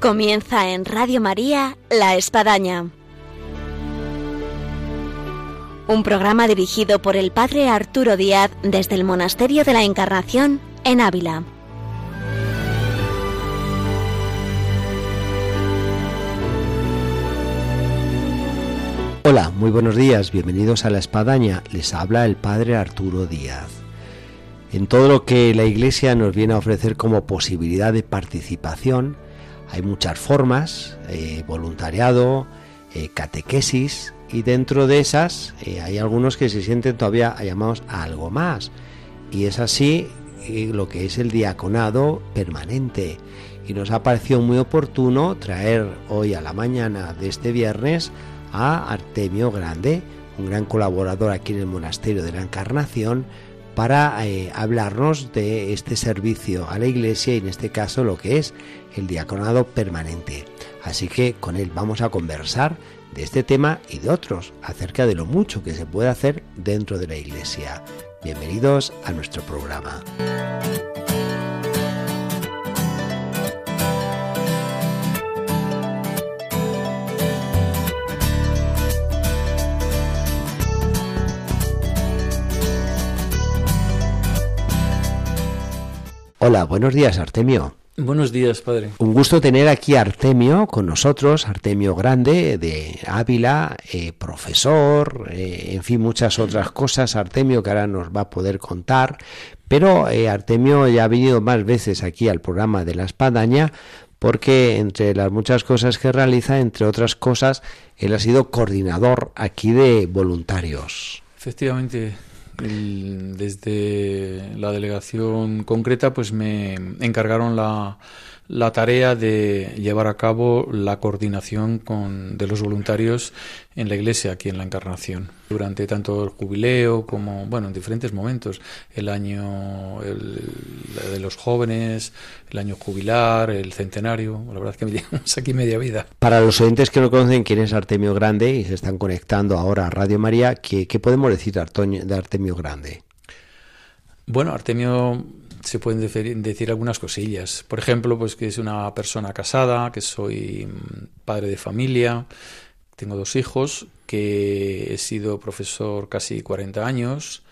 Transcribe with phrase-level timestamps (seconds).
[0.00, 2.86] Comienza en Radio María La Espadaña.
[5.88, 11.02] Un programa dirigido por el Padre Arturo Díaz desde el Monasterio de la Encarnación en
[11.02, 11.42] Ávila.
[19.24, 21.62] Hola, muy buenos días, bienvenidos a La Espadaña.
[21.72, 23.68] Les habla el Padre Arturo Díaz.
[24.72, 29.18] En todo lo que la Iglesia nos viene a ofrecer como posibilidad de participación,
[29.72, 32.46] hay muchas formas, eh, voluntariado,
[32.94, 38.02] eh, catequesis, y dentro de esas eh, hay algunos que se sienten todavía llamados a
[38.02, 38.70] algo más.
[39.30, 40.08] Y es así
[40.48, 43.18] lo que es el diaconado permanente.
[43.68, 48.10] Y nos ha parecido muy oportuno traer hoy a la mañana de este viernes
[48.52, 50.02] a Artemio Grande,
[50.38, 53.26] un gran colaborador aquí en el Monasterio de la Encarnación,
[53.80, 58.36] para eh, hablarnos de este servicio a la Iglesia y en este caso lo que
[58.36, 58.52] es
[58.94, 60.44] el diaconado permanente.
[60.84, 62.76] Así que con él vamos a conversar
[63.14, 66.98] de este tema y de otros acerca de lo mucho que se puede hacer dentro
[66.98, 67.82] de la Iglesia.
[68.22, 70.04] Bienvenidos a nuestro programa.
[86.42, 87.74] Hola, buenos días Artemio.
[87.98, 88.88] Buenos días, padre.
[88.96, 95.72] Un gusto tener aquí a Artemio con nosotros, Artemio Grande de Ávila, eh, profesor, eh,
[95.74, 99.18] en fin, muchas otras cosas, Artemio que ahora nos va a poder contar,
[99.68, 103.74] pero eh, Artemio ya ha venido más veces aquí al programa de la espadaña
[104.18, 107.62] porque entre las muchas cosas que realiza, entre otras cosas,
[107.98, 111.22] él ha sido coordinador aquí de voluntarios.
[111.36, 112.14] Efectivamente,
[112.60, 117.98] desde la delegación concreta, pues me encargaron la,
[118.50, 123.32] la tarea de llevar a cabo la coordinación con, de los voluntarios
[123.76, 125.30] en la iglesia aquí en la Encarnación.
[125.48, 128.60] Durante tanto el jubileo como bueno en diferentes momentos.
[128.92, 132.12] El año de los jóvenes
[132.50, 134.42] el año jubilar el centenario.
[134.48, 136.06] La verdad es que me llevamos aquí media vida.
[136.18, 139.86] Para los oyentes que no conocen quién es Artemio Grande y se están conectando ahora
[139.86, 143.04] a Radio María qué, qué podemos decir de Artemio Grande
[144.26, 145.24] bueno Artemio
[145.62, 147.64] se pueden decir algunas cosillas.
[147.66, 152.26] Por ejemplo, pues que es una persona casada, que soy mm, padre de familia,
[152.96, 157.42] tengo dos hijos, que he sido profesor casi 40 años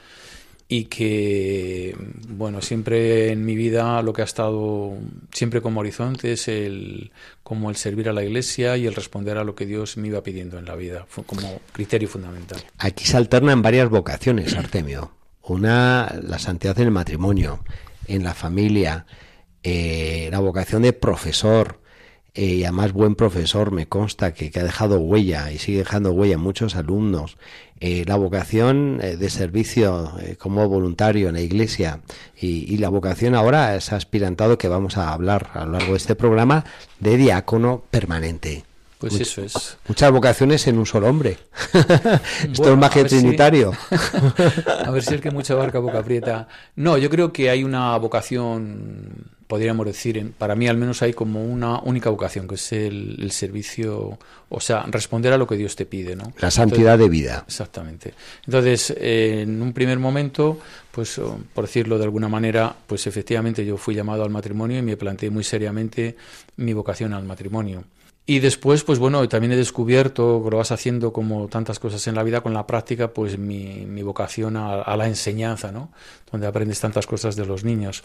[0.69, 1.97] y que,
[2.29, 4.93] bueno, siempre en mi vida lo que ha estado
[5.33, 7.11] siempre como horizonte es el
[7.43, 10.23] como el servir a la iglesia y el responder a lo que Dios me iba
[10.23, 12.63] pidiendo en la vida, como criterio fundamental.
[12.77, 15.13] Aquí se alternan varias vocaciones, Artemio.
[15.45, 17.65] Una, la santidad en el matrimonio,
[18.09, 19.07] en la familia,
[19.63, 21.81] eh, la vocación de profesor,
[22.35, 26.39] eh, y además buen profesor, me consta que, ha dejado huella y sigue dejando huella
[26.39, 27.37] muchos alumnos,
[27.81, 32.01] eh, la vocación de servicio como voluntario en la iglesia
[32.37, 35.99] y, y, la vocación ahora es aspirantado que vamos a hablar a lo largo de
[35.99, 36.65] este programa
[36.99, 38.68] de diácono permanente.
[38.99, 39.79] Pues eso es.
[39.87, 41.39] Muchas vocaciones en un solo hombre.
[42.53, 43.73] Esto es magia trinitario.
[44.85, 46.49] a ver si es que mucha barca boca aprieta.
[46.75, 51.45] No, yo creo que hay una vocación, podríamos decir, para mí al menos hay como
[51.45, 55.87] una única vocación, que es el, servicio, o sea, responder a lo que Dios te
[55.87, 56.33] pide, ¿no?
[56.41, 57.45] La santidad de vida.
[57.47, 58.15] Exactamente.
[58.47, 60.59] Entonces, en un primer momento,
[60.91, 61.21] pues
[61.55, 65.31] por decirlo de alguna manera, pues efectivamente yo fui llamado al matrimonio y me planteé
[65.31, 66.17] muy seriamente
[66.57, 67.85] mi vocación al matrimonio.
[68.31, 72.23] Y después, pues bueno, también he descubierto, lo vas haciendo como tantas cosas en la
[72.23, 75.91] vida, con la práctica, pues mi, mi vocación a, la enseñanza, ¿no?
[76.31, 78.03] Donde aprendes tantas cosas de los niños.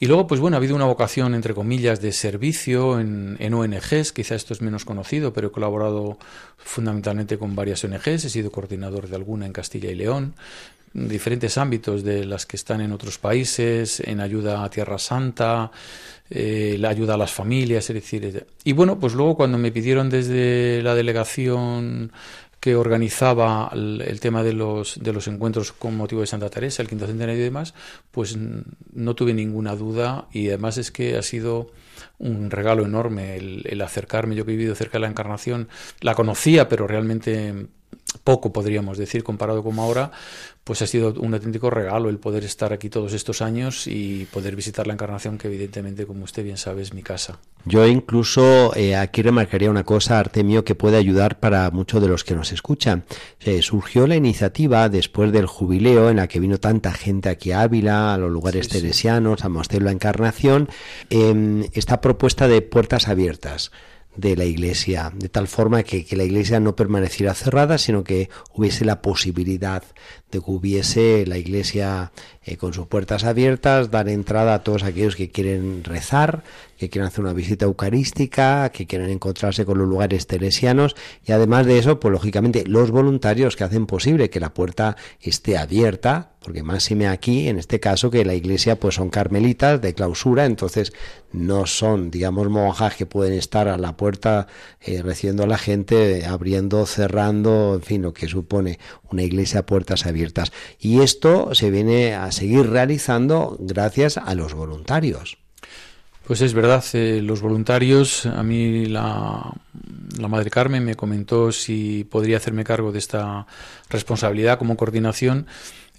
[0.00, 4.12] Y luego, pues bueno, ha habido una vocación, entre comillas, de servicio en, en ONGs,
[4.12, 6.16] quizá esto es menos conocido, pero he colaborado
[6.56, 10.36] fundamentalmente con varias ONGs, he sido coordinador de alguna en Castilla y León,
[11.06, 15.70] diferentes ámbitos de las que están en otros países, en ayuda a Tierra Santa,
[16.30, 20.10] eh, la ayuda a las familias, es decir, y bueno, pues luego cuando me pidieron
[20.10, 22.12] desde la delegación
[22.60, 26.88] que organizaba el, tema de los, de los encuentros con motivo de Santa Teresa, el
[26.88, 27.72] quinto centenario y demás,
[28.10, 31.70] pues no tuve ninguna duda y además es que ha sido
[32.18, 35.68] un regalo enorme el, acercarme, yo que he vivido cerca de la Encarnación,
[36.00, 37.68] la conocía, pero realmente
[38.24, 40.10] poco podríamos decir comparado con ahora,
[40.68, 44.54] pues ha sido un auténtico regalo el poder estar aquí todos estos años y poder
[44.54, 47.38] visitar la Encarnación, que evidentemente, como usted bien sabe, es mi casa.
[47.64, 52.22] Yo incluso eh, aquí remarcaría una cosa, Artemio, que puede ayudar para muchos de los
[52.22, 53.04] que nos escuchan.
[53.62, 58.12] surgió la iniciativa después del jubileo en la que vino tanta gente aquí a Ávila,
[58.12, 60.68] a los lugares teresianos, a Monasterio la Encarnación,
[61.08, 63.72] em, esta propuesta de puertas abiertas
[64.14, 68.28] de la iglesia, de tal forma que, que, la iglesia no permaneciera cerrada, sino que
[68.52, 69.82] hubiese la posibilidad
[70.30, 72.12] de que hubiese la iglesia
[72.44, 76.42] eh, con sus puertas abiertas, dar entrada a todos aquellos que quieren rezar,
[76.78, 81.66] que quieren hacer una visita eucarística, que quieren encontrarse con los lugares teresianos y además
[81.66, 86.62] de eso, pues lógicamente los voluntarios que hacen posible que la puerta esté abierta, porque
[86.62, 90.92] más aquí, en este caso, que la iglesia pues son carmelitas de clausura, entonces
[91.32, 94.46] no son, digamos, monjas que pueden estar a la puerta
[94.80, 98.78] eh, recibiendo a la gente, abriendo, cerrando, en fin, lo que supone
[99.10, 100.52] una iglesia a puertas abiertas.
[100.78, 105.47] Y esto se viene a seguir realizando gracias a los voluntarios.
[106.28, 109.50] Pues es verdad, eh, los voluntarios, a mí la,
[110.18, 113.46] la Madre Carmen me comentó si podría hacerme cargo de esta
[113.88, 115.46] responsabilidad como coordinación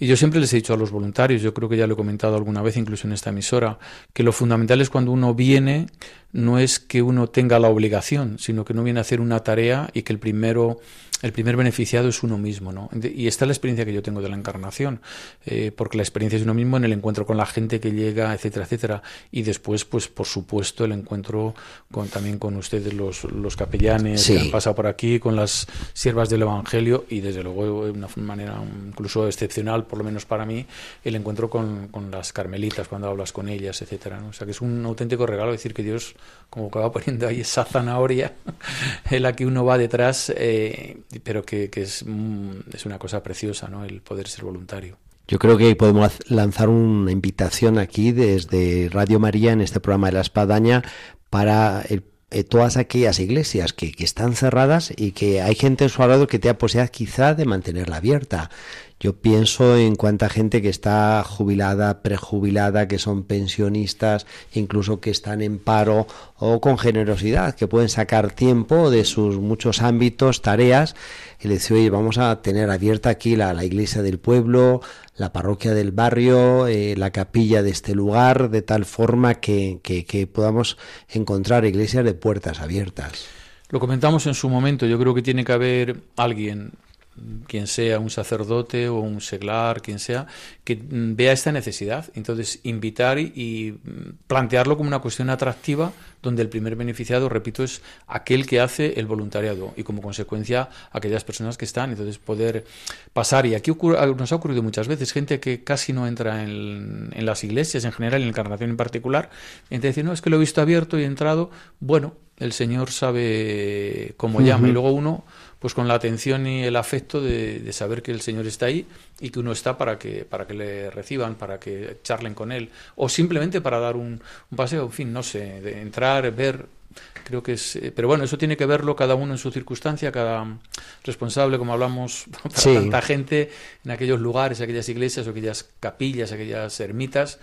[0.00, 1.96] y yo siempre les he dicho a los voluntarios, yo creo que ya lo he
[1.96, 3.78] comentado alguna vez, incluso en esta emisora,
[4.14, 5.86] que lo fundamental es cuando uno viene,
[6.32, 9.90] no es que uno tenga la obligación, sino que uno viene a hacer una tarea
[9.92, 10.80] y que el primero
[11.22, 12.88] el primer beneficiado es uno mismo, ¿no?
[13.02, 15.00] Y esta es la experiencia que yo tengo de la encarnación,
[15.44, 18.32] eh, porque la experiencia es uno mismo en el encuentro con la gente que llega,
[18.32, 21.54] etcétera, etcétera, y después, pues, por supuesto, el encuentro
[21.90, 26.30] con también con ustedes, los, los capellanes que han pasado por aquí, con las siervas
[26.30, 30.64] del Evangelio, y desde luego, de una manera incluso excepcional, por lo menos para mí,
[31.04, 34.28] el encuentro con, con las carmelitas, cuando hablas con ellas, etcétera, ¿no?
[34.28, 36.14] O sea, que es un auténtico regalo decir que Dios,
[36.48, 38.34] como que va poniendo ahí esa zanahoria
[39.10, 43.68] en la que uno va detrás, eh, pero que, es, mm, es una cosa preciosa,
[43.68, 43.84] ¿no?
[43.84, 44.96] El poder ser voluntario.
[45.26, 50.14] Yo creo que podemos lanzar una invitación aquí desde Radio María en este programa de
[50.14, 50.82] la Espadaña
[51.30, 55.90] para el eh, todas aquellas iglesias que, que, están cerradas y que hay gente en
[55.90, 58.50] su lado que tenga posibilidad quizá de mantenerla abierta.
[59.02, 65.40] Yo pienso en cuánta gente que está jubilada, prejubilada, que son pensionistas, incluso que están
[65.40, 66.06] en paro
[66.36, 70.96] o con generosidad, que pueden sacar tiempo de sus muchos ámbitos, tareas,
[71.40, 74.82] y decir, oye, vamos a tener abierta aquí la, la iglesia del pueblo,
[75.16, 80.04] la parroquia del barrio, eh, la capilla de este lugar, de tal forma que, que,
[80.04, 80.76] que podamos
[81.08, 83.28] encontrar iglesias de puertas abiertas.
[83.70, 86.72] Lo comentamos en su momento, yo creo que tiene que haber alguien
[87.46, 90.26] quien sea un sacerdote o un seglar, quien sea,
[90.64, 92.06] que mm, vea esta necesidad.
[92.14, 95.92] Entonces, invitar y, mm, plantearlo como una cuestión atractiva,
[96.22, 101.24] donde el primer beneficiado, repito, es aquel que hace el voluntariado y como consecuencia aquellas
[101.24, 101.90] personas que están.
[101.90, 102.64] Entonces, poder
[103.12, 103.46] pasar.
[103.46, 107.84] Y aquí nos ha ocurrido muchas veces gente que casi no entra en, las iglesias
[107.84, 109.30] en general, en la encarnación en particular,
[109.68, 111.50] entonces dice, no, es que lo he visto abierto y he entrado.
[111.80, 114.68] Bueno, el Señor sabe cómo llama.
[114.68, 115.24] Y luego uno
[115.60, 118.86] pues con la atención y el afecto de, saber que el Señor está ahí
[119.20, 122.70] y que uno está para que, para que le reciban, para que charlen con Él,
[122.96, 124.20] o simplemente para dar un,
[124.56, 126.66] paseo, en fin, no sé, de entrar, ver,
[127.24, 130.10] creo que es eh, pero bueno eso tiene que verlo cada uno en su circunstancia
[130.10, 130.58] cada
[131.04, 133.52] responsable como hablamos para tanta gente
[133.84, 137.38] en aquellos lugares aquellas iglesias aquellas capillas aquellas ermitas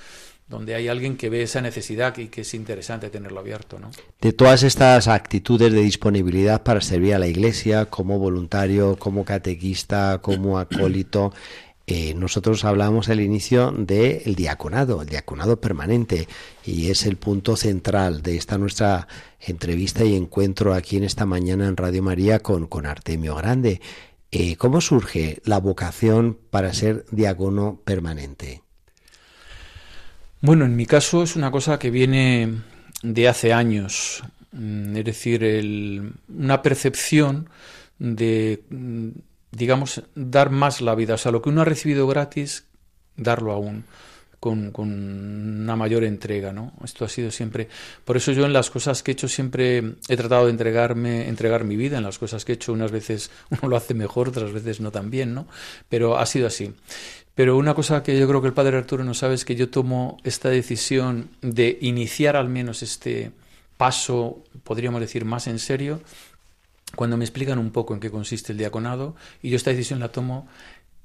[0.47, 3.79] donde hay alguien que ve esa necesidad y que es interesante tenerlo abierto.
[3.79, 3.91] ¿no?
[4.21, 10.19] De todas estas actitudes de disponibilidad para servir a la Iglesia como voluntario, como catequista,
[10.21, 11.33] como acólito,
[11.89, 16.27] eh, nosotros hablamos al inicio del diaconado, el diaconado permanente,
[16.65, 19.07] y es el punto central de esta nuestra
[19.39, 23.79] entrevista y encuentro aquí en esta mañana en Radio María con, con Artemio Grande.
[24.31, 28.66] Eh, ¿Cómo surge la vocación para ser diácono permanente?
[30.39, 32.61] Bueno, en mi caso es una cosa que viene
[33.01, 37.49] de hace años, mm, es decir, una percepción
[37.97, 39.09] de, mm,
[39.51, 42.65] digamos, dar más la vida, o sea, lo que uno ha recibido gratis,
[43.15, 43.85] darlo aún.
[44.39, 44.89] Con, con,
[45.63, 46.73] una mayor entrega, ¿no?
[46.83, 47.67] Esto ha sido siempre.
[48.05, 51.63] Por eso yo en las cosas que he hecho siempre he tratado de entregarme, entregar
[51.63, 51.97] mi vida.
[51.97, 54.91] En las cosas que he hecho unas veces uno lo hace mejor, otras veces no
[54.91, 55.47] tan bien, ¿no?
[55.89, 56.71] Pero ha sido así.
[57.37, 59.69] Pero una cosa que yo creo que el padre Arturo no sabe es que yo
[59.69, 63.31] tomo esta decisión de iniciar al menos este
[63.77, 66.01] paso, podríamos decir, más en serio,
[66.95, 70.11] cuando me explican un poco en qué consiste el diaconado, y yo esta decisión la
[70.11, 70.47] tomo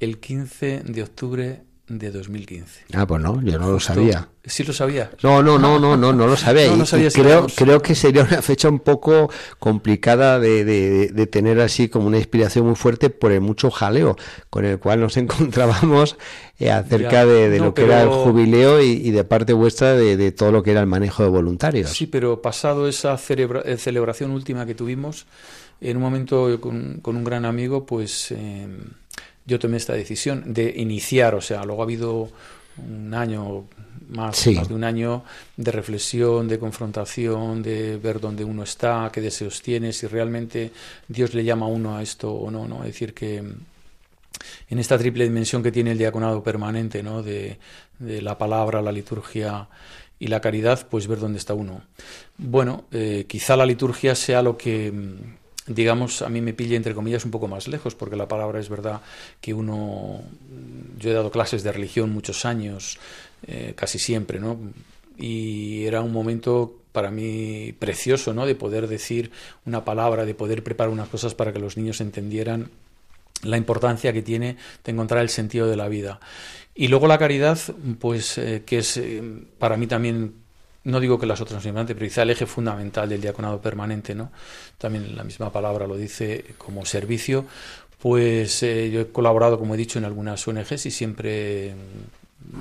[0.01, 2.85] el 15 de octubre de 2015.
[2.93, 4.29] Ah, pues no, yo no lo sabía.
[4.45, 5.11] ¿Sí lo sabía?
[5.23, 6.69] No, no, no, no, no, no lo sabía.
[7.13, 12.19] creo, creo que sería una fecha un poco complicada de, de, tener así como una
[12.19, 14.17] inspiración muy fuerte por el mucho jaleo
[14.49, 16.17] con el cual nos encontrábamos
[16.59, 20.63] eh, acerca de, lo que era el jubileo y, de parte vuestra de, todo lo
[20.63, 21.91] que era el manejo de voluntarios.
[21.91, 25.27] Sí, pero pasado esa eh, celebración última que tuvimos,
[25.81, 28.31] en un momento con, con un gran amigo, pues...
[28.31, 28.69] Eh,
[29.47, 32.31] yo tomé esta decisión de iniciar, o sea, luego ha habido
[32.79, 33.65] un año,
[34.09, 35.25] más, más de un año
[35.57, 40.71] de reflexión, de confrontación, de ver dónde uno está, qué deseos tiene, si realmente
[41.09, 42.81] Dios le llama a uno a esto o no, ¿no?
[42.85, 43.39] Es decir, que
[44.69, 47.23] en esta triple dimensión que tiene el diaconado permanente, ¿no?
[47.23, 47.59] De,
[48.01, 49.69] la palabra, la liturgia
[50.19, 51.83] y la caridad, pues ver dónde está uno.
[52.37, 54.93] Bueno, eh, quizá la liturgia sea lo que
[55.67, 58.69] digamos, a mí me pilla entre comillas un poco más lejos, porque la palabra es
[58.69, 59.01] verdad
[59.41, 60.23] que uno,
[60.99, 62.99] yo he dado clases de religión muchos años,
[63.47, 64.59] eh, casi siempre, ¿no?
[65.19, 68.45] Y era un momento para mí precioso, ¿no?
[68.47, 69.31] De poder decir
[69.65, 72.71] una palabra, de poder preparar unas cosas para que los niños entendieran
[73.43, 76.21] la importancia que tiene de encontrar el sentido de la vida.
[76.75, 77.59] Y luego la caridad,
[77.99, 79.23] pues eh, que es eh,
[79.59, 80.42] para mí también
[80.85, 83.61] no digo que las otras no sean importantes, pero quizá el eje fundamental del diaconado
[83.61, 84.33] permanente, ¿no?
[84.79, 87.45] También la misma palabra lo dice como servicio,
[88.01, 91.75] pues eh, yo he colaborado, como he dicho, en algunas ONGs y siempre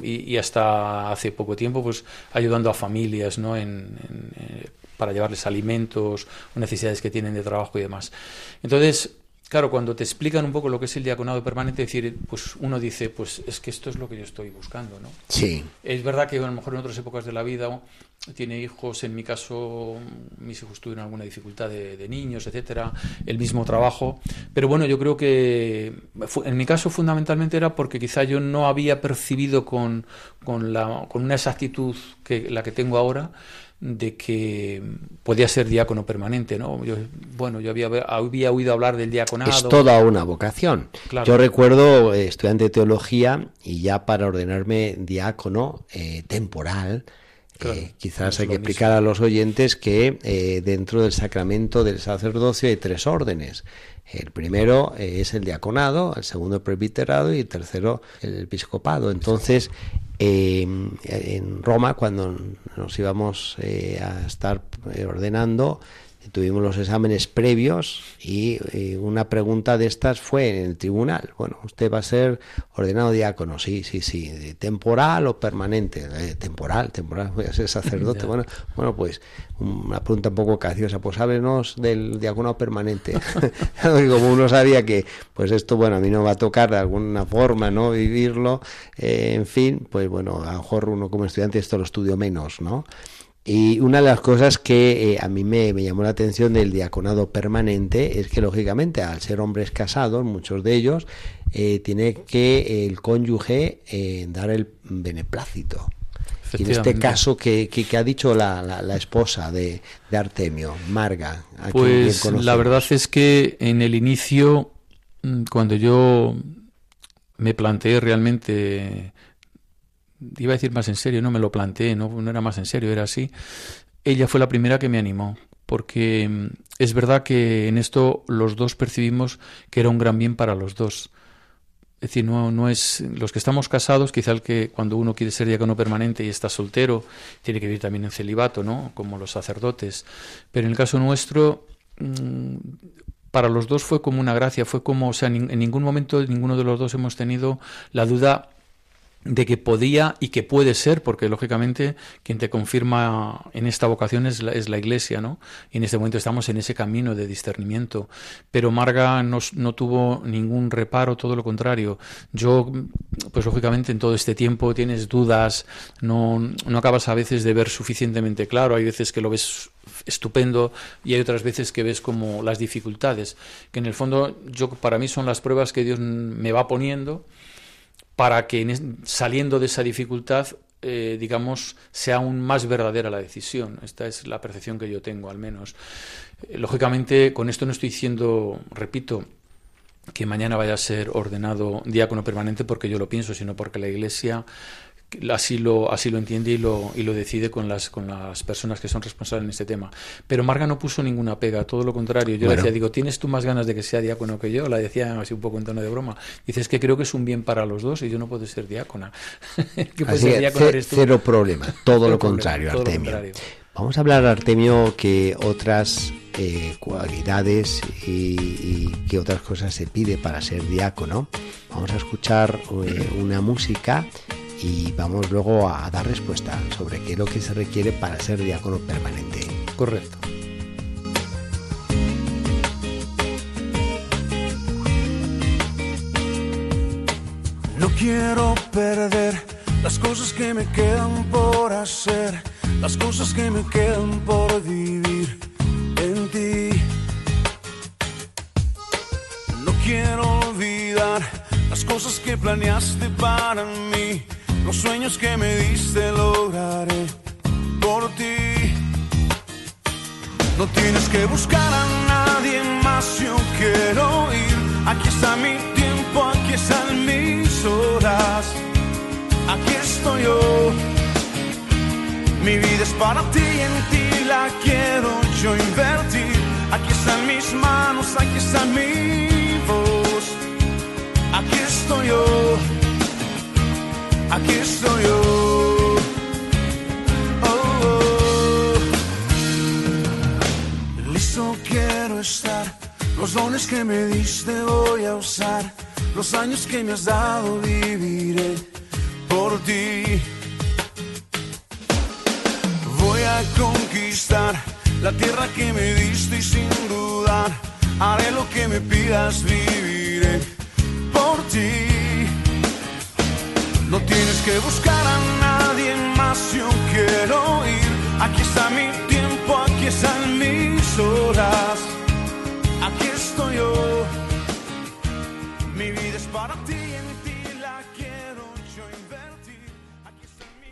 [0.02, 3.58] y, hasta hace poco tiempo, pues ayudando a familias, ¿no?
[3.58, 3.98] En,
[4.36, 8.12] eh, para llevarles alimentos, necesidades que tienen de trabajo y demás.
[8.62, 9.10] Entonces,
[9.52, 12.80] Claro, cuando te explican un poco lo que es el diaconado permanente, decir, pues uno
[12.80, 15.10] dice, pues es que esto es lo que yo estoy buscando, ¿no?
[15.28, 15.62] Sí.
[15.84, 17.82] Es verdad que a lo mejor en otras épocas de la vida
[18.34, 19.98] tiene hijos, en mi caso,
[20.38, 22.94] mis hijos tuvieron alguna dificultad de, niños, etcétera,
[23.26, 24.22] el mismo trabajo,
[24.54, 25.96] pero bueno, yo creo que
[26.46, 30.06] en mi caso fundamentalmente era porque quizá yo no había percibido con,
[30.46, 33.32] con, la, con una exactitud que la que tengo ahora
[33.82, 34.82] de que
[35.24, 36.86] podía ser diácono permanente, ¿no?
[36.86, 36.96] Yo,
[37.36, 39.50] bueno, yo había, había oído hablar del diaconado.
[39.50, 40.90] Es toda una vocación.
[41.26, 47.06] Yo recuerdo eh, estudiante de teología y ya para ordenarme diácono eh, temporal,
[47.60, 52.78] eh, quizás hay que explicar a los oyentes que dentro del sacramento del sacerdocio hay
[52.78, 53.64] tres órdenes.
[54.06, 59.10] El primero es el diaconado, el segundo el presbiterado y el tercero el episcopado.
[59.10, 59.72] Entonces,
[60.22, 62.38] en Roma, cuando
[62.78, 64.62] nos íbamos eh, a estar
[64.94, 65.80] eh, ordenando,
[66.32, 68.60] tuvimos los exámenes previos y,
[68.98, 71.34] una pregunta de estas fue en el tribunal.
[71.38, 72.40] Bueno, usted va a ser
[72.76, 74.56] ordenado diácono, sí, sí, sí.
[74.60, 76.08] ¿Temporal o permanente?
[76.14, 78.26] Eh, temporal, temporal, voy a ser sacerdote.
[78.28, 79.22] bueno, bueno, pues
[79.60, 83.14] una pregunta un poco caciosa, pues háblenos del diácono permanente.
[83.82, 87.26] Como uno sabía que, pues esto, bueno, a mí no va a tocar de alguna
[87.26, 87.92] forma, ¿no?
[87.92, 88.62] Vivirlo,
[88.98, 92.62] eh, en fin, pues bueno, a lo mejor uno como estudiante esto lo estudio menos,
[92.62, 92.86] ¿no?
[93.44, 97.32] Y una de las cosas que eh, a mí me, llamó la atención del diaconado
[97.32, 101.08] permanente es que, lógicamente, al ser hombres casados, muchos de ellos,
[101.52, 105.90] eh, tiene que el cónyuge eh, dar el beneplácito.
[106.58, 111.46] Y en este caso, ¿qué, ha dicho la, la, esposa de, de, Artemio, Marga?
[111.72, 114.72] pues la verdad es que en el inicio,
[115.24, 116.36] mm, cuando yo
[117.38, 119.14] me planteé realmente
[120.38, 122.92] iba a decir más en serio, no me lo planteé, no, era más en serio,
[122.92, 123.32] era así.
[124.04, 126.48] Ella fue la primera que me animó, porque mm,
[126.80, 130.76] es verdad que en esto los dos percibimos que era un gran bien para los
[130.76, 131.12] dos.
[132.02, 135.30] Es decir, no, no es los que estamos casados, quizá el que cuando uno quiere
[135.30, 137.04] ser diácono permanente y está soltero,
[137.44, 138.92] tiene que vivir también en celibato, ¿no?
[138.96, 140.06] Como los sacerdotes.
[140.52, 141.68] Pero en el caso nuestro,
[142.00, 142.56] mm,
[143.30, 146.58] para los dos fue como una gracia, fue como, o sea, en ningún momento ninguno
[146.58, 147.60] de los dos hemos tenido
[147.92, 148.50] la duda
[149.24, 154.26] de que podía y que puede ser, porque lógicamente quien te confirma en esta vocación
[154.26, 155.40] es la, es la Iglesia, ¿no?
[155.72, 158.10] Y en este momento estamos en ese camino de discernimiento.
[158.50, 162.00] Pero Marga no, no, tuvo ningún reparo, todo lo contrario.
[162.34, 162.72] Yo,
[163.32, 165.66] pues lógicamente en todo este tiempo tienes dudas,
[166.02, 169.70] no, no acabas a veces de ver suficientemente claro, hay veces que lo ves
[170.06, 170.72] estupendo
[171.04, 173.38] y hay otras veces que ves como las dificultades,
[173.72, 177.26] que en el fondo yo para mí son las pruebas que Dios me va poniendo
[178.16, 180.48] para que saliendo de esa dificultad,
[180.82, 183.80] eh, digamos, sea aún más verdadera la decisión.
[183.84, 185.76] Esta es la percepción que yo tengo, al menos.
[186.50, 189.26] Eh, lógicamente, con esto no estoy diciendo, repito,
[190.14, 193.88] que mañana vaya a ser ordenado diácono permanente porque yo lo pienso, sino porque la
[193.88, 194.46] Iglesia
[195.32, 198.80] así lo, así lo entiende y lo, y lo decide con las, con las personas
[198.80, 199.92] que son responsables en este tema.
[200.28, 202.36] Pero Marga no puso ninguna pega, todo lo contrario.
[202.36, 204.68] Yo le decía, digo, ¿tienes tú más ganas de que sea diácono que yo?
[204.70, 206.16] La decía así un poco en tono de broma.
[206.46, 208.68] Dices que creo que es un bien para los dos y yo no puedo ser
[208.68, 209.12] diácona.
[210.82, 213.20] Cero problema, todo lo contrario, Artemio.
[213.74, 220.18] Vamos a hablar, Artemio, que otras eh, cualidades y, y qué otras cosas se pide
[220.18, 221.30] para ser diácono.
[221.70, 224.06] Vamos a escuchar eh, una música
[224.64, 228.44] y vamos luego a dar respuesta sobre qué es lo que se requiere para ser
[228.44, 229.48] diácono permanente.
[229.76, 230.18] Correcto.
[237.78, 239.42] No quiero perder
[239.82, 242.44] las cosas que me quedan por hacer,
[242.80, 245.40] las cosas que me quedan por vivir
[245.98, 246.80] en ti.
[249.66, 251.22] No quiero olvidar
[251.70, 254.24] las cosas que planeaste para mí
[254.66, 257.06] los sueños que me diste lograré
[257.80, 258.74] por ti.
[260.58, 264.58] No tienes que buscar a nadie más, yo quiero ir.
[264.86, 268.46] Aquí está mi tiempo, aquí están mis horas.
[269.48, 270.72] Aquí estoy yo.
[272.44, 275.10] Mi vida es para ti y en ti la quiero
[275.42, 276.36] yo invertir.
[276.72, 280.26] Aquí están mis manos, aquí está mi voz.
[281.34, 282.41] Aquí estoy yo
[284.32, 285.22] aquí estoy yo.
[287.44, 288.74] Oh, oh.
[291.12, 292.66] Listo quiero estar,
[293.18, 295.74] los dones que me diste voy a usar,
[296.16, 298.56] los años que me has dado viviré
[299.28, 300.22] por ti.
[303.00, 304.56] Voy a conquistar
[305.02, 307.52] la tierra que me diste y sin dudar
[308.00, 310.40] haré lo que me pidas, viviré
[311.14, 312.01] por ti.
[313.92, 318.22] No tienes que buscar a nadie más, yo quiero ir.
[318.22, 321.78] Aquí está mi tiempo, aquí están mis horas.
[322.82, 324.06] Aquí estoy yo.
[325.76, 328.46] Mi vida es para ti, en ti la quiero
[328.78, 329.60] yo invertir.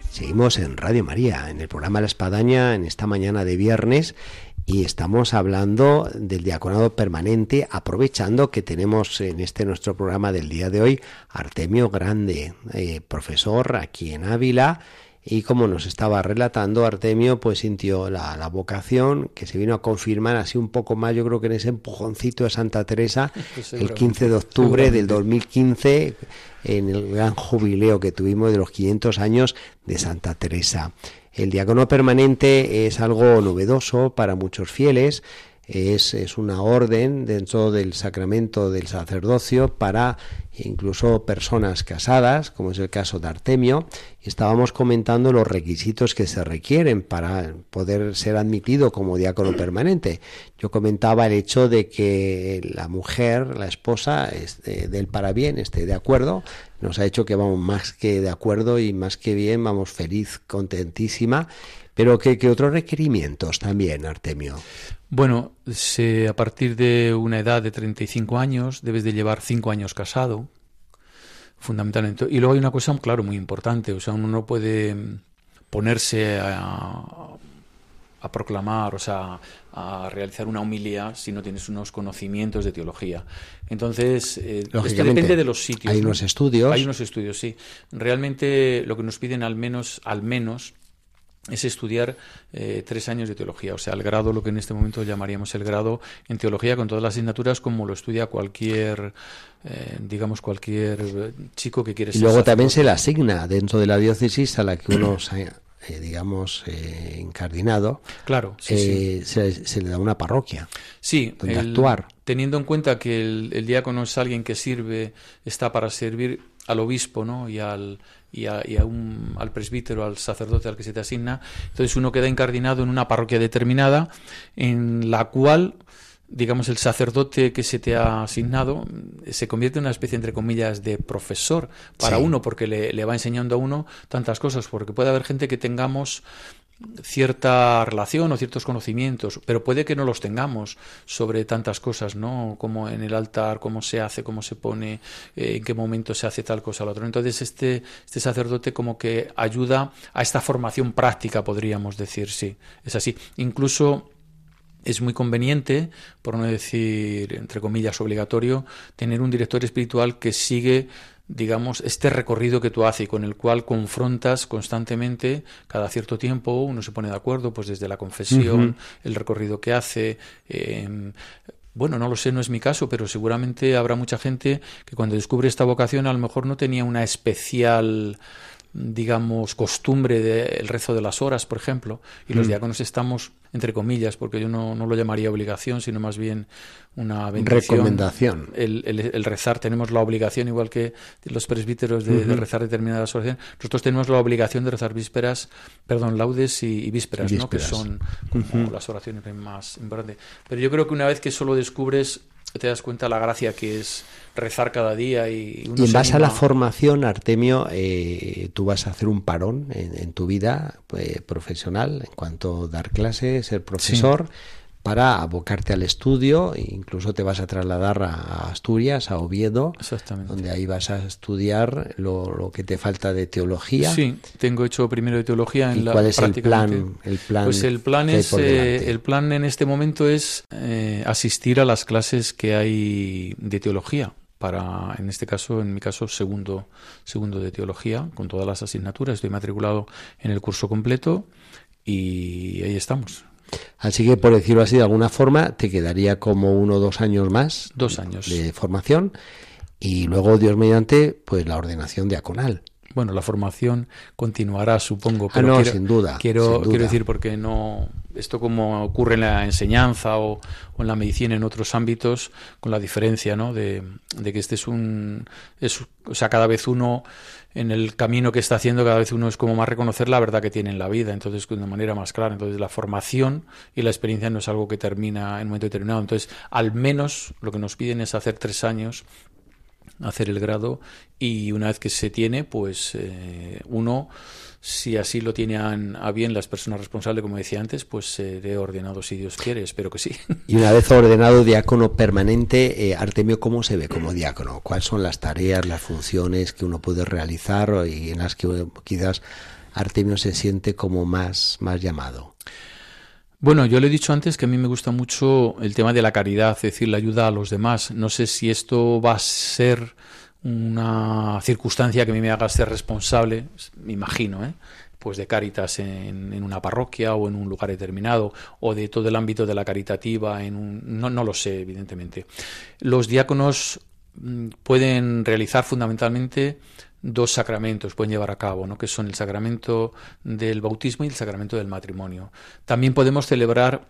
[0.09, 4.15] Seguimos en Radio María, en el programa La Espadaña, en esta mañana de viernes
[4.71, 10.69] y estamos hablando del diaconado permanente, aprovechando que tenemos en este nuestro programa del día
[10.69, 14.81] de hoy Artemio Grande, eh, profesor aquí en Ávila.
[15.25, 19.81] Y como nos estaba relatando, Artemio pues sintió la, la, vocación que se vino a
[19.81, 23.31] confirmar así un poco más, yo creo que en ese empujoncito de Santa Teresa,
[23.71, 26.15] el 15 de octubre del 2015,
[26.63, 30.93] en el gran jubileo que tuvimos de los 500 años de Santa Teresa.
[31.39, 35.23] El diácono permanente es algo novedoso para muchos fieles,
[35.69, 40.17] es, es, una orden dentro del sacramento del sacerdocio para
[40.65, 43.87] incluso personas casadas, como es el caso de Artemio.
[44.21, 50.19] Estábamos comentando los requisitos que se requieren para poder ser admitido como diácono permanente.
[50.57, 55.85] Yo comentaba el hecho de que la mujer, la esposa, esté del para bien, esté
[55.85, 56.43] de acuerdo.
[56.81, 60.41] Nos ha hecho que vamos más que de acuerdo y más que bien, vamos feliz,
[60.47, 61.47] contentísima.
[61.99, 64.55] Pero ¿qué, qué otros requerimientos también, Artemio?
[65.09, 69.93] Bueno, se, a partir de una edad de 35 años debes de llevar 5 años
[69.93, 70.47] casado,
[71.57, 72.25] fundamentalmente.
[72.29, 73.91] Y luego hay una cosa, claro, muy importante.
[73.91, 74.95] O sea, uno no puede
[75.69, 77.03] ponerse a,
[78.21, 79.37] a proclamar, o sea,
[79.73, 83.25] a realizar una humilía si no tienes unos conocimientos de teología.
[83.67, 85.93] Entonces, eh, esto depende de los sitios.
[85.93, 86.71] Hay unos estudios.
[86.71, 87.57] Hay unos estudios, sí.
[87.91, 90.75] Realmente lo que nos piden al menos, al menos,
[91.49, 92.17] es estudiar
[92.53, 95.53] eh, tres años de teología, o sea, el grado, lo que en este momento llamaríamos
[95.55, 99.13] el grado en teología, con todas las asignaturas como lo estudia cualquier,
[99.63, 102.21] eh, digamos, cualquier eh, chico que quiere ser.
[102.21, 105.17] Y luego también se le asigna dentro de la diócesis a la que uno
[105.87, 109.23] eh, digamos, eh, incardinado, claro, Se,
[109.81, 110.67] le da una parroquia.
[110.99, 112.07] Sí, donde actuar.
[112.25, 115.13] Teniendo en cuenta que el, el, diácono es alguien que sirve,
[115.45, 117.47] está para servir al obispo ¿no?
[117.47, 117.99] y, al,
[118.31, 121.95] y, a, y a un, al presbítero, al sacerdote al que se te asigna, entonces
[121.95, 124.09] uno queda incardinado en una parroquia determinada
[124.55, 125.75] en la cual
[126.31, 128.85] digamos, el sacerdote que se te ha asignado
[129.31, 132.23] se convierte en una especie, entre comillas, de profesor para sí.
[132.23, 135.57] uno, porque le, le, va enseñando a uno tantas cosas, porque puede haber gente que
[135.57, 136.23] tengamos
[137.03, 142.55] cierta relación o ciertos conocimientos, pero puede que no los tengamos sobre tantas cosas, ¿no?
[142.57, 145.01] Como en el altar, cómo se hace, cómo se pone,
[145.35, 147.05] eh, en qué momento se hace tal cosa o la otra.
[147.05, 152.95] Entonces, este, este sacerdote como que ayuda a esta formación práctica, podríamos decir, sí, es
[152.95, 153.15] así.
[153.37, 154.09] Incluso
[154.85, 155.89] es muy conveniente,
[156.21, 158.65] por no decir, entre comillas, obligatorio,
[158.95, 160.87] tener un director espiritual que sigue
[161.29, 166.63] digamos, este recorrido que tú haces y con el cual confrontas constantemente, cada cierto tiempo
[166.63, 170.17] uno se pone de acuerdo, pues desde la confesión, el recorrido que hace.
[170.49, 171.11] Eh,
[171.75, 175.15] bueno, no lo sé, no es mi caso, pero seguramente habrá mucha gente que cuando
[175.15, 178.17] descubre esta vocación a lo mejor no tenía una especial
[178.71, 182.49] digamos, costumbre del rezo de las horas, por ejemplo, y los mm.
[182.49, 186.45] diáconos estamos, entre comillas, porque yo no, no, lo llamaría obligación, sino más bien
[186.95, 187.61] una bendición.
[187.61, 188.49] Recomendación.
[188.55, 193.41] El, el, rezar, tenemos la obligación, igual que los presbíteros, de, rezar determinadas oraciones.
[193.57, 195.49] Nosotros tenemos la obligación de rezar vísperas,
[195.87, 197.49] perdón, laudes y, vísperas, ¿no?
[197.49, 200.17] que son como las oraciones más importantes.
[200.47, 202.21] Pero yo creo que una vez que solo descubres
[202.57, 204.03] te das cuenta la gracia que es
[204.35, 208.91] rezar cada día y y en base a la formación Artemio eh, tú vas a
[208.91, 214.29] hacer un parón en, tu vida eh, profesional en cuanto a dar clases ser profesor
[214.83, 219.73] para abocarte al estudio incluso te vas a trasladar a Asturias, a Oviedo,
[220.27, 223.93] donde ahí vas a estudiar lo, que te falta de teología.
[223.93, 227.43] Sí, tengo hecho primero de teología en ¿Y ¿Cuál es el plan, el plan?
[227.45, 231.85] Pues el plan es eh, el plan en este momento es eh, asistir a las
[231.85, 236.67] clases que hay de teología para, en este caso, en mi caso, segundo,
[237.03, 239.15] segundo de teología, con todas las asignaturas.
[239.15, 239.85] Estoy matriculado
[240.19, 241.25] en el curso completo
[241.83, 243.25] y ahí estamos.
[243.77, 247.29] Así que, por decirlo así, de alguna forma, te quedaría como uno o dos años
[247.29, 247.71] más.
[247.75, 248.29] Dos años.
[248.29, 249.13] De formación.
[249.79, 252.63] Y luego, Dios mediante, pues la ordenación diaconal.
[252.95, 255.27] Bueno, la formación continuará, supongo.
[255.27, 256.17] Ah, pero no, sin duda.
[256.19, 257.89] Quiero, quiero decir, porque no.
[258.15, 260.41] Esto, como ocurre en la enseñanza o,
[260.77, 263.53] en la medicina en otros ámbitos, con la diferencia, ¿no?
[263.53, 263.83] De,
[264.17, 265.29] de que este es un.
[265.61, 267.03] Es, o sea, cada vez uno
[267.55, 270.41] en el camino que está haciendo cada vez uno es como más reconocer la verdad
[270.41, 272.33] que tiene en la vida, entonces de una manera más clara.
[272.33, 275.99] Entonces la formación y la experiencia no es algo que termina en un momento determinado.
[275.99, 279.05] Entonces, al menos lo que nos piden es hacer tres años
[280.01, 280.79] hacer el grado
[281.17, 284.09] y una vez que se tiene, pues eh, uno
[284.61, 289.01] si así lo tienen a bien las personas responsables, como decía antes, pues seré ordenado
[289.01, 290.11] si Dios quiere, espero que sí.
[290.47, 294.59] Y una vez ordenado diácono permanente, eh, Artemio, ¿cómo se ve como diácono?
[294.61, 299.21] ¿Cuáles son las tareas, las funciones que uno puede realizar y en las que quizás
[299.73, 302.35] Artemio se siente como más, más llamado?
[303.41, 306.01] Bueno, yo le he dicho antes que a mí me gusta mucho el tema de
[306.01, 307.91] la caridad, es decir, la ayuda a los demás.
[307.91, 309.95] No sé si esto va a ser
[310.43, 313.45] una circunstancia que a mí me haga ser responsable,
[313.77, 314.53] me imagino, ¿eh?
[314.97, 319.15] pues de Cáritas en, una parroquia o en un lugar determinado, o de todo el
[319.15, 322.25] ámbito de la caritativa, en un, no, no lo sé, evidentemente.
[322.79, 323.79] Los diáconos
[324.15, 326.59] mm, pueden realizar fundamentalmente
[327.01, 328.77] dos sacramentos pueden llevar a cabo, ¿no?
[328.77, 332.31] que son el sacramento del bautismo y el sacramento del matrimonio.
[332.65, 333.87] También podemos celebrar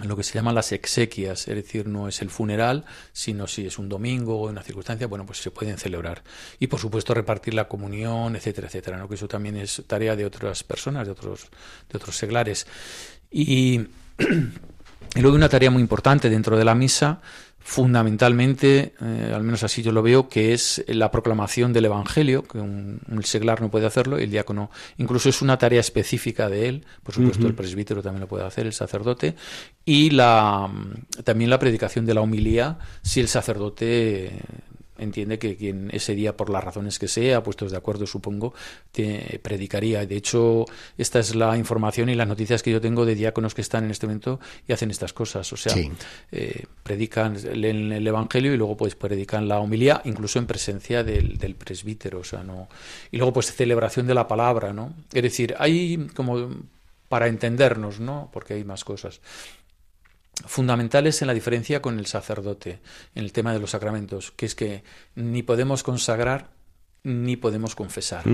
[0.00, 3.78] lo que se llaman las exequias, es decir, no es el funeral, sino si es
[3.78, 6.22] un domingo o una circunstancia, bueno, pues se pueden celebrar.
[6.58, 9.08] Y por supuesto repartir la comunión, etcétera, etcétera, ¿no?
[9.08, 11.48] que eso también es tarea de otras personas, de otros,
[11.90, 12.66] de otros seglares.
[13.30, 13.80] Y,
[15.14, 17.20] y luego una tarea muy importante dentro de la misa
[17.64, 22.58] fundamentalmente, eh, al menos así yo lo veo, que es la proclamación del Evangelio, que
[22.58, 27.14] un, seglar no puede hacerlo, el diácono incluso es una tarea específica de él, por
[27.14, 29.36] supuesto el presbítero también lo puede hacer, el sacerdote,
[29.84, 30.70] y la,
[31.24, 34.32] también la predicación de la homilía si el sacerdote
[35.02, 38.54] entiende que quien ese día, por las razones que sea, puestos de acuerdo, supongo,
[38.90, 40.06] te predicaría.
[40.06, 40.64] De hecho,
[40.96, 43.90] esta es la información y las noticias que yo tengo de diáconos que están en
[43.90, 45.52] este momento y hacen estas cosas.
[45.52, 45.74] O sea,
[46.30, 51.38] eh, predican, leen el Evangelio y luego pues predican la homilía, incluso en presencia del,
[51.38, 52.20] del presbítero.
[52.20, 52.68] O sea, no.
[53.10, 54.94] Y luego, pues, celebración de la palabra, ¿no?
[55.12, 56.50] Es decir, hay como
[57.08, 58.30] para entendernos, ¿no?
[58.32, 59.20] Porque hay más cosas
[60.46, 62.80] fundamentales en la diferencia con el sacerdote,
[63.14, 64.82] en el tema de los sacramentos, que es que
[65.14, 66.50] ni podemos consagrar
[67.04, 68.24] ni podemos confesar,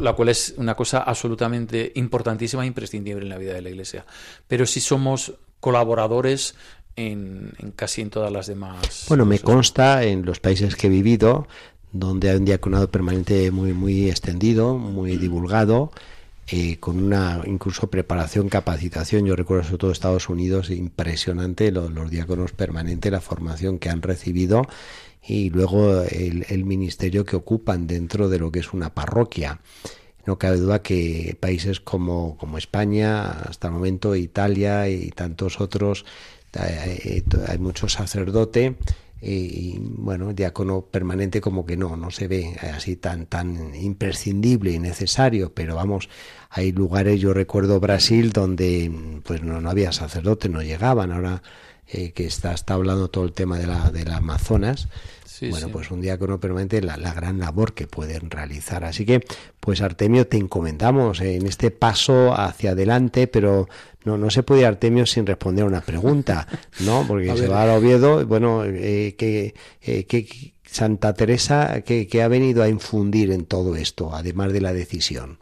[0.00, 4.06] la cual es una cosa absolutamente importantísima e imprescindible en la vida de la Iglesia.
[4.46, 6.54] Pero si somos colaboradores
[6.94, 9.06] en, casi en todas las demás.
[9.08, 11.48] Bueno, me consta en los países que he vivido,
[11.92, 15.90] donde hay un diaconado permanente muy, muy extendido, muy divulgado,
[16.48, 19.26] eh, con una incluso preparación, capacitación.
[19.26, 24.62] Yo recuerdo sobre todo Estados Unidos, impresionante los, diáconos permanentes, la formación que han recibido
[25.26, 29.60] y luego el, ministerio que ocupan dentro de lo que es una parroquia.
[30.24, 36.04] No cabe duda que países como, como España, hasta el momento Italia y tantos otros,
[36.54, 38.76] eh, eh, hay mucho sacerdote
[39.20, 44.78] y bueno, diácono permanente como que no, no se ve así tan, tan imprescindible y
[44.78, 46.08] necesario, pero vamos,
[46.50, 51.42] hay lugares, yo recuerdo Brasil, donde pues no, no había sacerdote, no llegaban, ahora
[51.88, 54.20] eh, que está, está hablando todo el tema de la, de la
[55.50, 58.84] Bueno, pues un diácono permanente, la, la, gran labor que pueden realizar.
[58.84, 59.20] Así que,
[59.60, 63.68] pues Artemio, te encomendamos en este paso hacia adelante, pero
[64.04, 66.46] no, no se puede ir Artemio sin responder a una pregunta,
[66.80, 67.04] ¿no?
[67.06, 70.26] Porque se va a Oviedo, bueno, eh, que, eh,
[70.64, 75.38] Santa Teresa, que, que ha venido a infundir en todo esto, además de la decisión.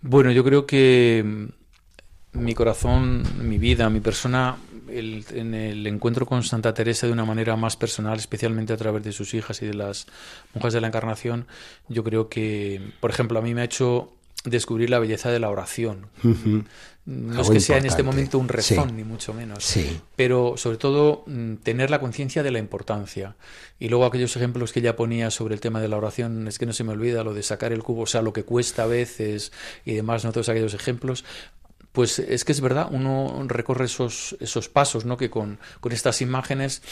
[0.00, 1.50] Bueno, yo creo que
[2.32, 4.56] mi corazón, mi vida, mi persona
[4.88, 9.12] en el encuentro con Santa Teresa de una manera más personal, especialmente a través de
[9.12, 10.06] sus hijas y de las
[10.54, 11.46] mujeres de la Encarnación,
[11.88, 14.12] yo creo que, por ejemplo, a mí me ha hecho
[14.44, 16.06] descubrir la belleza de la oración.
[17.06, 19.76] No es que sea en este momento un rezón, ni mucho menos,
[20.16, 23.36] pero sobre todo mm, tener la conciencia de la importancia.
[23.78, 26.66] Y luego aquellos ejemplos que ella ponía sobre el tema de la oración, es que
[26.66, 28.86] no se me olvida lo de sacar el cubo, o sea, lo que cuesta a
[28.86, 29.52] veces
[29.84, 31.24] y demás, no todos aquellos ejemplos,
[31.92, 35.16] pues es que es verdad, uno recorre esos, esos pasos, ¿no?
[35.16, 36.82] Que con, con estas imágenes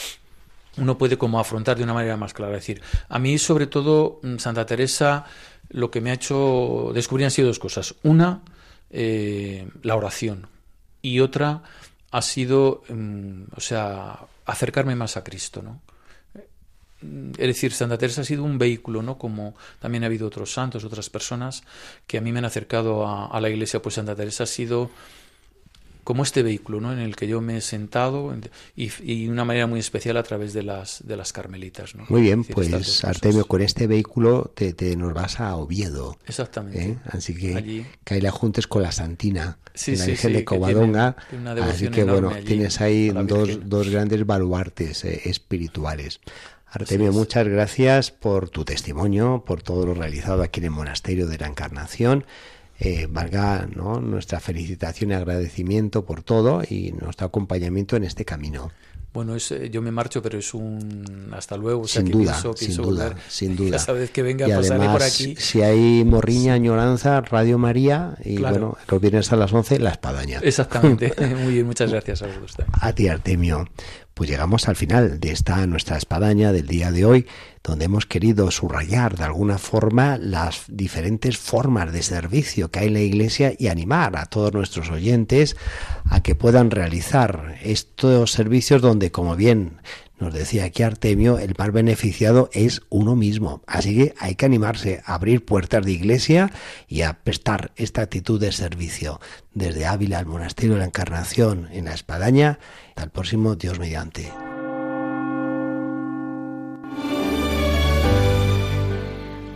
[0.77, 2.57] uno puede como afrontar de una manera más clara.
[2.57, 5.25] Es decir, a mí sobre todo mm, Santa Teresa
[5.71, 7.95] lo que me ha hecho descubrir han sido dos cosas.
[8.03, 8.43] Una,
[8.91, 10.49] eh, la oración
[11.03, 11.63] y otra
[12.11, 15.81] ha sido, mm, o sea, acercarme más a Cristo, ¿no?
[17.01, 19.19] Es decir, Santa Teresa ha sido un vehículo, ¿no?
[19.19, 21.63] Como también ha habido otros santos, otras personas
[22.07, 24.91] que a mí me han acercado a, la iglesia, pues Santa Teresa ha sido
[26.03, 26.93] como este vehículo, ¿no?
[26.93, 28.35] En el que yo me he sentado
[28.75, 32.07] y, de una manera muy especial a través de las de las carmelitas, ¿no?
[32.09, 36.19] Muy bien, pues Artemio, con este vehículo te, nos vas a Oviedo.
[36.27, 36.83] Exactamente.
[36.83, 36.99] ¿eh?
[37.11, 41.17] Así que que ahí la juntes con la Santina, la Virgen de Covadonga.
[41.63, 46.21] Así que bueno, tienes ahí dos, dos grandes baluartes eh, espirituales.
[46.71, 51.39] Artemio, muchas gracias por tu testimonio, por todo lo realizado aquí en el Monasterio de
[51.39, 52.27] la Encarnación.
[52.81, 54.01] Eh, valga ¿no?
[54.01, 58.71] nuestra felicitación y agradecimiento por todo y nuestro acompañamiento en este camino.
[59.13, 61.89] Bueno, es, eh, yo me marcho, pero es un hasta luego.
[61.89, 65.35] sin, duda, sin duda, sin duda, vez que venga, y además, por aquí.
[65.37, 70.41] Si hay morriña, añoranza, Radio María y bueno, los viernes a las 11, La Espadaña.
[70.43, 71.15] Exactamente.
[71.43, 72.65] Muy bien, muchas gracias a usted.
[72.73, 73.67] A ti, Artemio
[74.19, 77.27] pues llegamos al final de esta nuestra espadaña del día de hoy,
[77.63, 82.95] donde hemos querido subrayar de alguna forma las diferentes formas de servicio que hay en
[82.95, 85.57] la Iglesia y animar a todos nuestros oyentes
[86.05, 89.77] a que puedan realizar estos servicios donde, como bien
[90.19, 93.63] nos decía aquí Artemio, el más beneficiado es uno mismo.
[93.67, 96.51] Así que hay que animarse a abrir puertas de iglesia
[96.89, 99.21] y a prestar esta actitud de servicio.
[99.55, 102.59] Desde Ávila al Monasterio de la Encarnación en la Espadaña,
[102.97, 104.33] al próximo Dios mediante.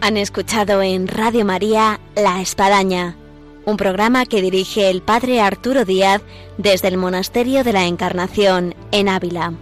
[0.01, 3.17] Han escuchado en Radio María La Espadaña,
[3.65, 6.23] un programa que dirige el Padre Arturo Díaz
[6.59, 9.55] desde el Monasterio de la Encarnación en Ávila.